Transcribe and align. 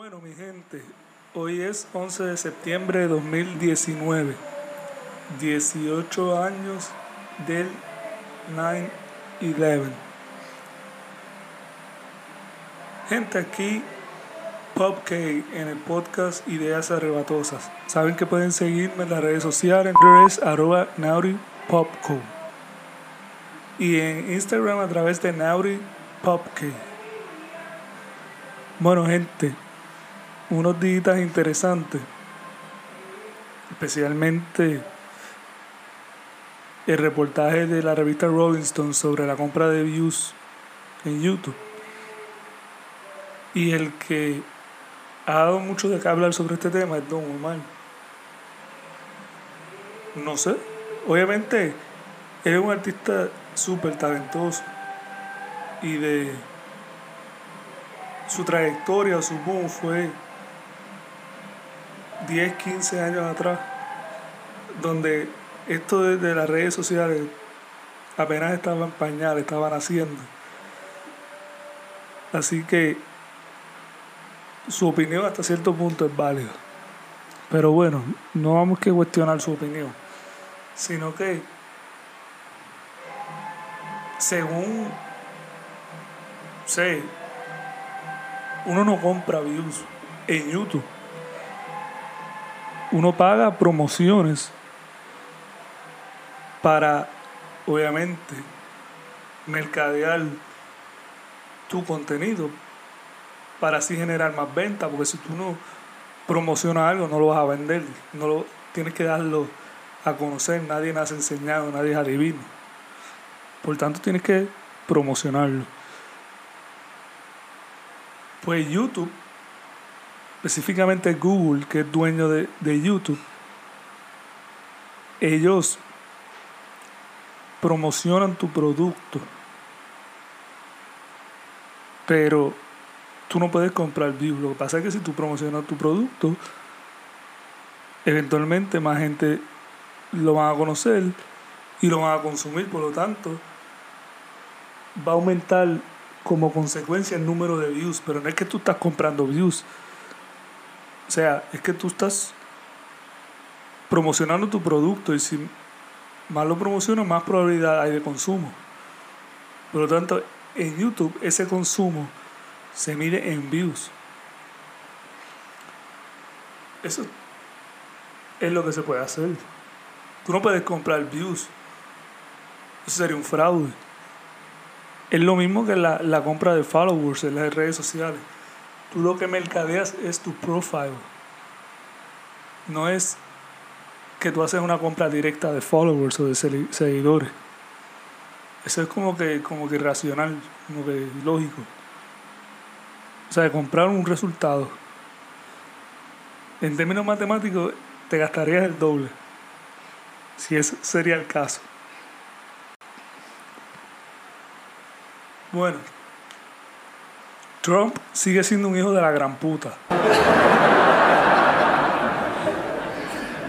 bueno, 0.00 0.18
mi 0.22 0.32
gente. 0.32 0.82
Hoy 1.34 1.60
es 1.60 1.86
11 1.92 2.22
de 2.22 2.36
septiembre 2.38 3.00
de 3.00 3.08
2019. 3.08 4.34
18 5.38 6.42
años 6.42 6.88
del 7.46 7.68
9-11. 8.56 9.90
Gente, 13.10 13.38
aquí 13.40 13.82
Pop 14.74 15.04
K 15.04 15.14
en 15.14 15.68
el 15.68 15.76
podcast 15.76 16.48
Ideas 16.48 16.90
Arrebatosas. 16.90 17.70
Saben 17.86 18.16
que 18.16 18.24
pueden 18.24 18.52
seguirme 18.52 19.02
en 19.02 19.10
las 19.10 19.20
redes 19.20 19.42
sociales. 19.42 19.92
En 20.00 20.48
arroba. 20.48 20.88
Y 23.78 24.00
en 24.00 24.32
Instagram 24.32 24.78
a 24.78 24.88
través 24.88 25.20
de 25.20 25.34
Nauri. 25.34 25.78
Bueno, 28.78 29.04
gente, 29.04 29.54
unos 30.50 30.80
días 30.80 31.18
interesantes, 31.18 32.00
especialmente 33.70 34.80
el 36.86 36.98
reportaje 36.98 37.66
de 37.66 37.82
la 37.82 37.94
revista 37.94 38.26
Rolling 38.26 38.62
Stone 38.62 38.94
sobre 38.94 39.26
la 39.26 39.36
compra 39.36 39.68
de 39.68 39.84
views 39.84 40.34
en 41.04 41.22
YouTube. 41.22 41.54
Y 43.54 43.72
el 43.72 43.92
que 43.94 44.42
ha 45.26 45.34
dado 45.34 45.60
mucho 45.60 45.88
de 45.88 46.00
qué 46.00 46.08
hablar 46.08 46.34
sobre 46.34 46.54
este 46.54 46.70
tema 46.70 46.98
es 46.98 47.08
Don 47.08 47.24
Omar. 47.24 47.58
No 50.16 50.36
sé, 50.36 50.56
obviamente 51.06 51.72
es 52.44 52.58
un 52.58 52.72
artista 52.72 53.28
súper 53.54 53.96
talentoso 53.96 54.62
y 55.82 55.96
de 55.96 56.32
su 58.28 58.44
trayectoria, 58.44 59.22
su 59.22 59.34
boom 59.38 59.68
fue 59.68 60.10
10, 62.28 62.54
15 62.54 63.00
años 63.00 63.24
atrás, 63.24 63.58
donde 64.82 65.28
esto 65.68 66.02
de, 66.02 66.34
las 66.34 66.48
redes 66.48 66.74
sociales 66.74 67.22
apenas 68.16 68.52
estaban 68.52 68.84
en 68.84 68.90
pañal, 68.92 69.38
estaban 69.38 69.72
haciendo. 69.72 70.20
Así 72.32 72.62
que 72.64 72.96
su 74.68 74.88
opinión 74.88 75.24
hasta 75.24 75.42
cierto 75.42 75.74
punto 75.74 76.06
es 76.06 76.16
válida. 76.16 76.50
Pero 77.50 77.72
bueno, 77.72 78.02
no 78.34 78.54
vamos 78.54 78.78
que 78.78 78.92
cuestionar 78.92 79.40
su 79.40 79.52
opinión, 79.52 79.92
sino 80.76 81.14
que 81.14 81.42
según 84.18 84.88
sé, 86.66 87.02
uno 88.66 88.84
no 88.84 89.00
compra 89.00 89.40
views 89.40 89.82
en 90.28 90.50
YouTube. 90.50 90.84
Uno 92.92 93.16
paga 93.16 93.56
promociones 93.58 94.50
para, 96.62 97.08
obviamente, 97.66 98.34
mercadear 99.46 100.22
tu 101.68 101.84
contenido 101.84 102.50
para 103.60 103.78
así 103.78 103.96
generar 103.96 104.34
más 104.34 104.52
ventas, 104.54 104.88
porque 104.88 105.06
si 105.06 105.18
tú 105.18 105.34
no 105.36 105.56
promocionas 106.26 106.90
algo 106.90 107.08
no 107.08 107.18
lo 107.20 107.28
vas 107.28 107.38
a 107.38 107.44
vender, 107.44 107.82
no 108.12 108.26
lo 108.26 108.46
tienes 108.72 108.94
que 108.94 109.04
darlo 109.04 109.46
a 110.04 110.14
conocer, 110.14 110.62
nadie 110.62 110.92
nace 110.92 111.14
enseñado, 111.14 111.70
nadie 111.70 111.92
es 111.92 111.96
adivino. 111.96 112.38
Por 113.62 113.76
tanto, 113.76 114.00
tienes 114.00 114.22
que 114.22 114.48
promocionarlo. 114.86 115.64
Pues 118.44 118.68
YouTube, 118.68 119.10
específicamente 120.42 121.12
Google, 121.14 121.66
que 121.66 121.80
es 121.80 121.92
dueño 121.92 122.28
de, 122.28 122.48
YouTube, 122.82 123.18
ellos 125.20 125.78
promocionan 127.60 128.34
tu 128.36 128.48
producto, 128.48 129.20
pero 132.06 132.54
tú 133.28 133.38
no 133.38 133.50
puedes 133.50 133.70
comprar 133.72 134.12
views. 134.12 134.40
Lo 134.40 134.48
que 134.48 134.54
pasa 134.54 134.78
es 134.78 134.84
que 134.84 134.90
si 134.90 135.00
tú 135.00 135.12
promocionas 135.12 135.66
tu 135.66 135.76
producto, 135.76 136.34
eventualmente 138.06 138.80
más 138.80 138.98
gente 138.98 139.40
lo 140.12 140.32
van 140.32 140.54
a 140.54 140.56
conocer 140.56 141.02
y 141.82 141.88
lo 141.88 142.00
van 142.00 142.18
a 142.18 142.22
consumir, 142.22 142.66
por 142.70 142.80
lo 142.80 142.92
tanto, 142.92 143.38
va 145.06 145.12
a 145.12 145.16
aumentar 145.16 145.68
como 146.24 146.50
consecuencia 146.50 147.18
el 147.18 147.26
número 147.26 147.58
de 147.58 147.68
views, 147.68 148.02
pero 148.06 148.22
no 148.22 148.28
es 148.30 148.34
que 148.34 148.46
tú 148.46 148.56
estás 148.56 148.76
comprando 148.76 149.26
views. 149.26 149.66
O 151.10 151.12
sea, 151.12 151.42
es 151.52 151.60
que 151.60 151.72
tú 151.72 151.88
estás 151.88 152.32
promocionando 153.88 154.46
tu 154.46 154.62
producto 154.62 155.12
y 155.12 155.18
si 155.18 155.44
más 156.28 156.46
lo 156.46 156.56
promocionas, 156.56 157.04
más 157.04 157.24
probabilidad 157.24 157.82
hay 157.82 157.90
de 157.90 158.00
consumo. 158.00 158.52
Por 159.72 159.80
lo 159.80 159.88
tanto, 159.88 160.22
en 160.54 160.78
YouTube 160.78 161.12
ese 161.20 161.48
consumo 161.48 162.08
se 162.72 162.94
mide 162.94 163.32
en 163.32 163.50
views. 163.50 163.90
Eso 166.84 167.04
es 168.38 168.52
lo 168.52 168.64
que 168.64 168.72
se 168.72 168.82
puede 168.82 169.02
hacer. 169.02 169.30
Tú 170.24 170.32
no 170.32 170.40
puedes 170.40 170.62
comprar 170.62 171.10
views. 171.10 171.48
Eso 172.86 172.98
sería 172.98 173.16
un 173.16 173.24
fraude. 173.24 173.72
Es 175.10 175.20
lo 175.20 175.34
mismo 175.34 175.66
que 175.66 175.74
la, 175.74 176.00
la 176.04 176.22
compra 176.22 176.54
de 176.54 176.62
followers 176.62 177.24
en 177.24 177.34
las 177.34 177.52
redes 177.52 177.74
sociales. 177.74 178.20
Tú 178.92 179.00
lo 179.00 179.18
que 179.18 179.26
mercadeas 179.26 179.94
es 179.94 180.20
tu 180.20 180.32
profile. 180.34 180.92
No 182.68 182.88
es 182.88 183.16
que 184.18 184.32
tú 184.32 184.42
haces 184.42 184.60
una 184.60 184.78
compra 184.78 185.08
directa 185.08 185.52
de 185.52 185.60
followers 185.60 186.20
o 186.20 186.26
de 186.26 186.34
seguidores. 186.34 187.30
Eso 188.64 188.82
es 188.82 188.88
como 188.88 189.16
que, 189.16 189.42
como 189.42 189.68
que 189.68 189.78
racional, 189.78 190.38
como 190.66 190.84
que 190.84 191.08
lógico. 191.24 191.62
O 193.30 193.32
sea, 193.32 193.50
comprar 193.50 193.88
un 193.88 194.04
resultado. 194.04 194.68
En 196.60 196.76
términos 196.76 197.06
matemáticos, 197.06 197.72
te 198.10 198.18
gastarías 198.18 198.64
el 198.64 198.78
doble. 198.78 199.08
Si 200.36 200.56
ese 200.56 200.76
sería 200.82 201.14
el 201.14 201.26
caso. 201.26 201.60
Bueno, 205.52 205.78
Trump 207.60 207.94
sigue 208.14 208.42
siendo 208.42 208.68
un 208.68 208.76
hijo 208.78 208.92
de 208.92 209.02
la 209.02 209.10
gran 209.10 209.36
puta. 209.36 209.74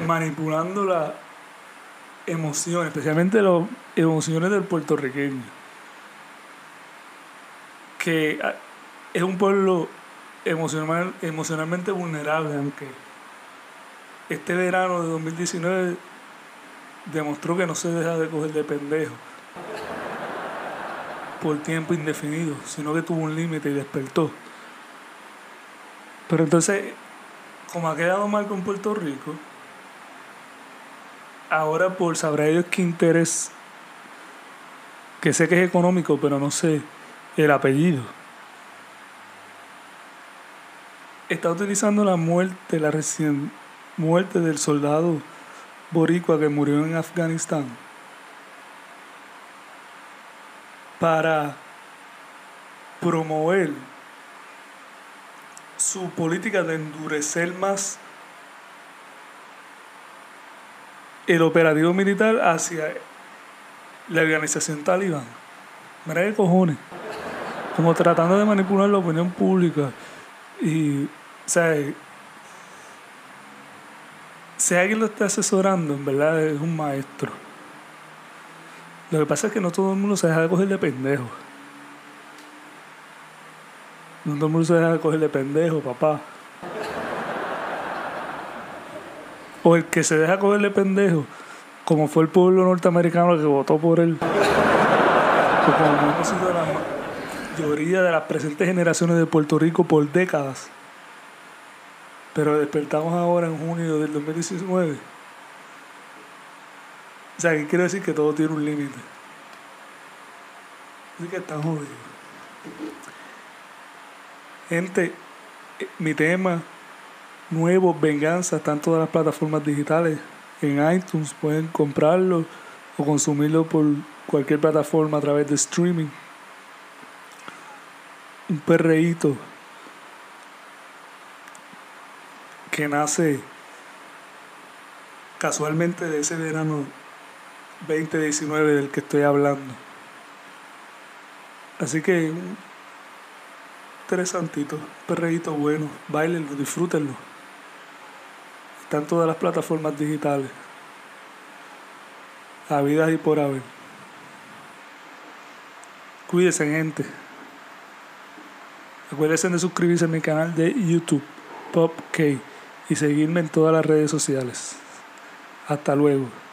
Manipulando 0.06 0.84
las 0.84 1.12
emociones, 2.28 2.90
especialmente 2.90 3.42
las 3.42 3.64
emociones 3.96 4.52
del 4.52 4.64
puertorriqueño. 4.64 5.44
Que 8.00 8.40
ah, 8.44 8.56
es 9.14 9.24
un 9.24 9.38
pueblo 9.38 9.88
emocional, 10.44 11.14
emocionalmente 11.22 11.92
vulnerable, 11.92 12.56
aunque 12.56 12.88
este 14.28 14.56
verano 14.56 15.04
de 15.04 15.10
2019 15.10 15.96
demostró 17.14 17.56
que 17.56 17.66
no 17.66 17.76
se 17.76 17.90
deja 17.90 18.18
de 18.18 18.28
coger 18.30 18.52
de 18.52 18.64
pendejo 18.66 19.14
por 21.42 21.58
tiempo 21.64 21.94
indefinido, 21.94 22.56
sino 22.66 22.94
que 22.94 23.02
tuvo 23.02 23.22
un 23.22 23.36
límite 23.36 23.70
y 23.70 23.74
despertó. 23.74 24.32
Pero 26.30 26.44
entonces, 26.44 26.94
como 27.74 27.90
ha 27.90 27.96
quedado 27.96 28.28
mal 28.28 28.48
con 28.48 28.62
Puerto 28.62 28.94
Rico, 28.94 29.36
ahora 31.50 31.98
por 31.98 32.16
sabrá 32.16 32.48
ellos 32.48 32.66
qué 32.72 32.82
interés, 32.82 33.52
que 35.20 35.34
sé 35.34 35.50
que 35.50 35.62
es 35.62 35.68
económico, 35.68 36.18
pero 36.22 36.40
no 36.40 36.52
sé 36.52 36.82
el 37.36 37.52
apellido. 37.52 38.04
Está 41.28 41.52
utilizando 41.52 42.06
la 42.06 42.16
muerte, 42.16 42.80
la 42.80 42.92
recién 42.92 43.52
muerte 43.98 44.40
del 44.40 44.58
soldado 44.58 45.22
boricua 45.92 46.40
que 46.40 46.50
murió 46.50 46.86
en 46.86 46.96
Afganistán 46.96 47.66
para 51.02 51.56
promover 53.00 53.72
su 55.76 56.12
política 56.12 56.62
de 56.62 56.76
endurecer 56.76 57.52
más 57.56 57.98
el 61.26 61.42
operativo 61.42 61.92
militar 61.92 62.40
hacia 62.42 62.94
la 64.10 64.22
organización 64.22 64.84
talibán. 64.84 65.24
Mira 66.06 66.22
qué 66.22 66.36
cojones. 66.36 66.78
Como 67.76 67.96
tratando 67.96 68.38
de 68.38 68.46
manipular 68.46 68.88
la 68.88 69.00
opinión 69.00 69.32
pública. 69.32 69.90
Y, 70.62 71.06
o 71.06 71.10
sea, 71.48 71.76
si 74.58 74.76
alguien 74.76 75.00
lo 75.00 75.08
está 75.08 75.26
asesorando, 75.26 75.96
en 75.96 76.06
verdad 76.06 76.44
es 76.44 76.62
un 76.62 76.76
maestro. 76.76 77.32
Lo 79.12 79.20
que 79.20 79.26
pasa 79.26 79.48
es 79.48 79.54
que 79.54 79.60
no 79.60 79.72
todo 79.72 79.92
el 79.92 80.00
mundo 80.00 80.16
se 80.16 80.28
deja 80.28 80.42
de 80.42 80.48
coger 80.48 80.70
de 80.70 80.78
pendejo. 80.78 81.26
No 84.24 84.36
todo 84.36 84.46
el 84.46 84.52
mundo 84.54 84.66
se 84.66 84.74
deja 84.74 84.94
de 84.94 85.00
coger 85.00 85.20
de 85.20 85.28
pendejo, 85.28 85.82
papá. 85.82 86.22
O 89.64 89.76
el 89.76 89.84
que 89.86 90.04
se 90.04 90.18
deja 90.18 90.40
coger 90.40 90.62
de 90.62 90.72
pendejo, 90.72 91.26
como 91.84 92.08
fue 92.08 92.24
el 92.24 92.30
pueblo 92.30 92.64
norteamericano 92.64 93.38
que 93.38 93.44
votó 93.44 93.78
por 93.78 94.00
él. 94.00 94.16
Pues 94.16 95.76
como 95.76 96.12
ha 96.18 96.24
sido 96.24 96.54
la 96.54 96.66
mayoría 97.60 98.02
de 98.02 98.12
las 98.12 98.24
presentes 98.24 98.66
generaciones 98.66 99.18
de 99.18 99.26
Puerto 99.26 99.60
Rico 99.60 99.84
por 99.84 100.10
décadas. 100.10 100.70
Pero 102.34 102.58
despertamos 102.58 103.14
ahora 103.14 103.48
en 103.48 103.58
junio 103.58 104.00
del 104.00 104.14
2019 104.14 105.11
o 107.38 107.42
sea, 107.42 107.52
que 107.54 107.68
quiere 107.68 107.86
decir 107.86 108.02
que 108.02 108.14
todo 108.14 108.34
tiene 108.34 108.54
un 108.54 108.64
límite. 108.64 109.00
Así 111.18 111.28
que 111.28 111.38
estamos 111.38 111.66
jodidos. 111.66 111.88
Gente, 114.70 115.14
eh, 115.80 115.88
mi 116.00 116.14
tema 116.14 116.62
nuevo, 117.50 117.94
Venganza, 117.94 118.58
está 118.58 118.72
en 118.72 118.80
todas 118.80 119.00
las 119.02 119.10
plataformas 119.10 119.66
digitales. 119.66 120.20
En 120.62 120.80
iTunes 120.94 121.34
pueden 121.34 121.68
comprarlo 121.68 122.46
o 122.98 123.06
consumirlo 123.06 123.66
por 123.66 123.86
cualquier 124.28 124.60
plataforma 124.60 125.18
a 125.18 125.22
través 125.22 125.48
de 125.48 125.56
streaming. 125.56 126.08
Un 128.50 128.60
perreíto 128.60 129.36
que 132.72 132.88
nace 132.88 133.40
casualmente 135.38 136.06
de 136.06 136.22
ese 136.22 136.36
verano 136.36 136.86
2019 137.88 138.76
del 138.76 138.90
que 138.90 139.00
estoy 139.00 139.24
hablando. 139.24 139.74
Así 141.80 142.02
que 142.02 142.32
interesantito, 144.04 144.78
perreíto 145.08 145.54
bueno, 145.54 145.90
bailenlo, 146.10 146.54
disfrútenlo. 146.56 147.16
Están 148.84 149.06
todas 149.06 149.26
las 149.26 149.38
plataformas 149.38 149.98
digitales. 149.98 150.52
Habidas 152.70 153.12
y 153.12 153.18
por 153.18 153.40
haber. 153.40 153.62
Cuídense, 156.28 156.66
gente. 156.66 157.06
Acuérdense 159.12 159.50
de 159.50 159.60
suscribirse 159.60 160.06
a 160.06 160.08
mi 160.08 160.22
canal 160.22 160.56
de 160.56 160.74
YouTube, 160.74 161.24
Pop 161.74 161.94
K, 162.12 162.24
y 162.90 162.96
seguirme 162.96 163.42
en 163.42 163.50
todas 163.50 163.74
las 163.74 163.86
redes 163.86 164.12
sociales. 164.12 164.76
Hasta 165.68 165.96
luego. 165.96 166.51